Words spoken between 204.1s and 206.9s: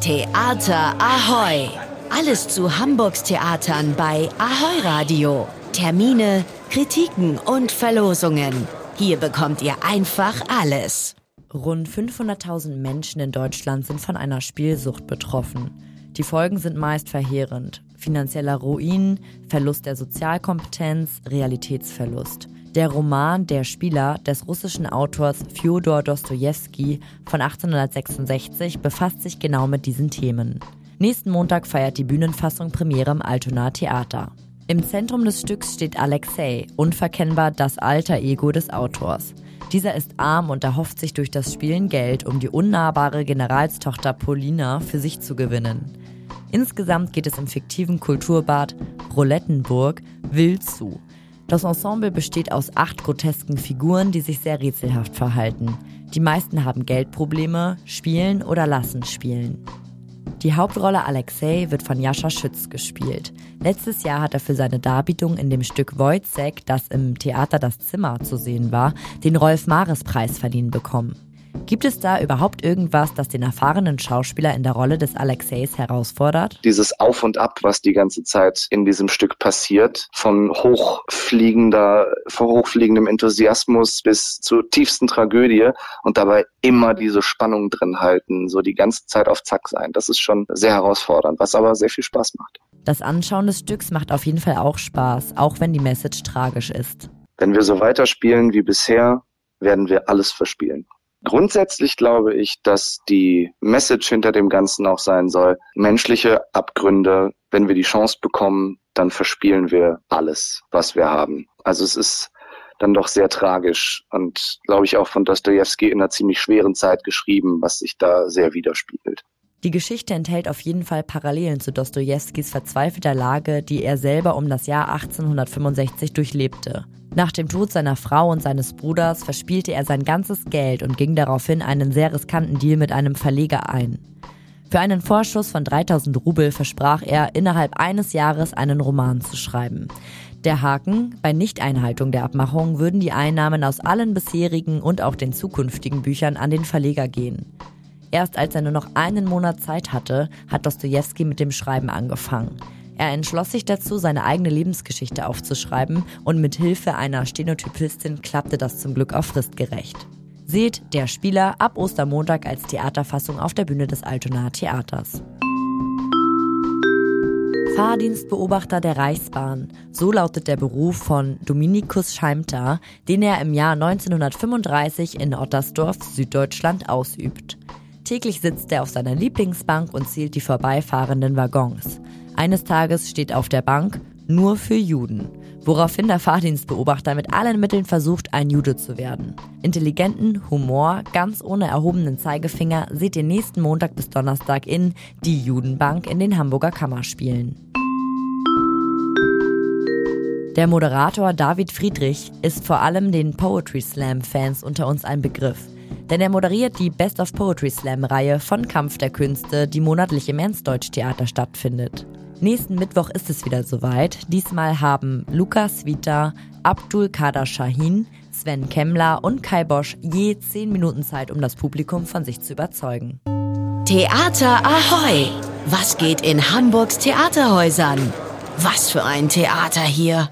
Fans unter uns ein Begriff. Denn er moderiert die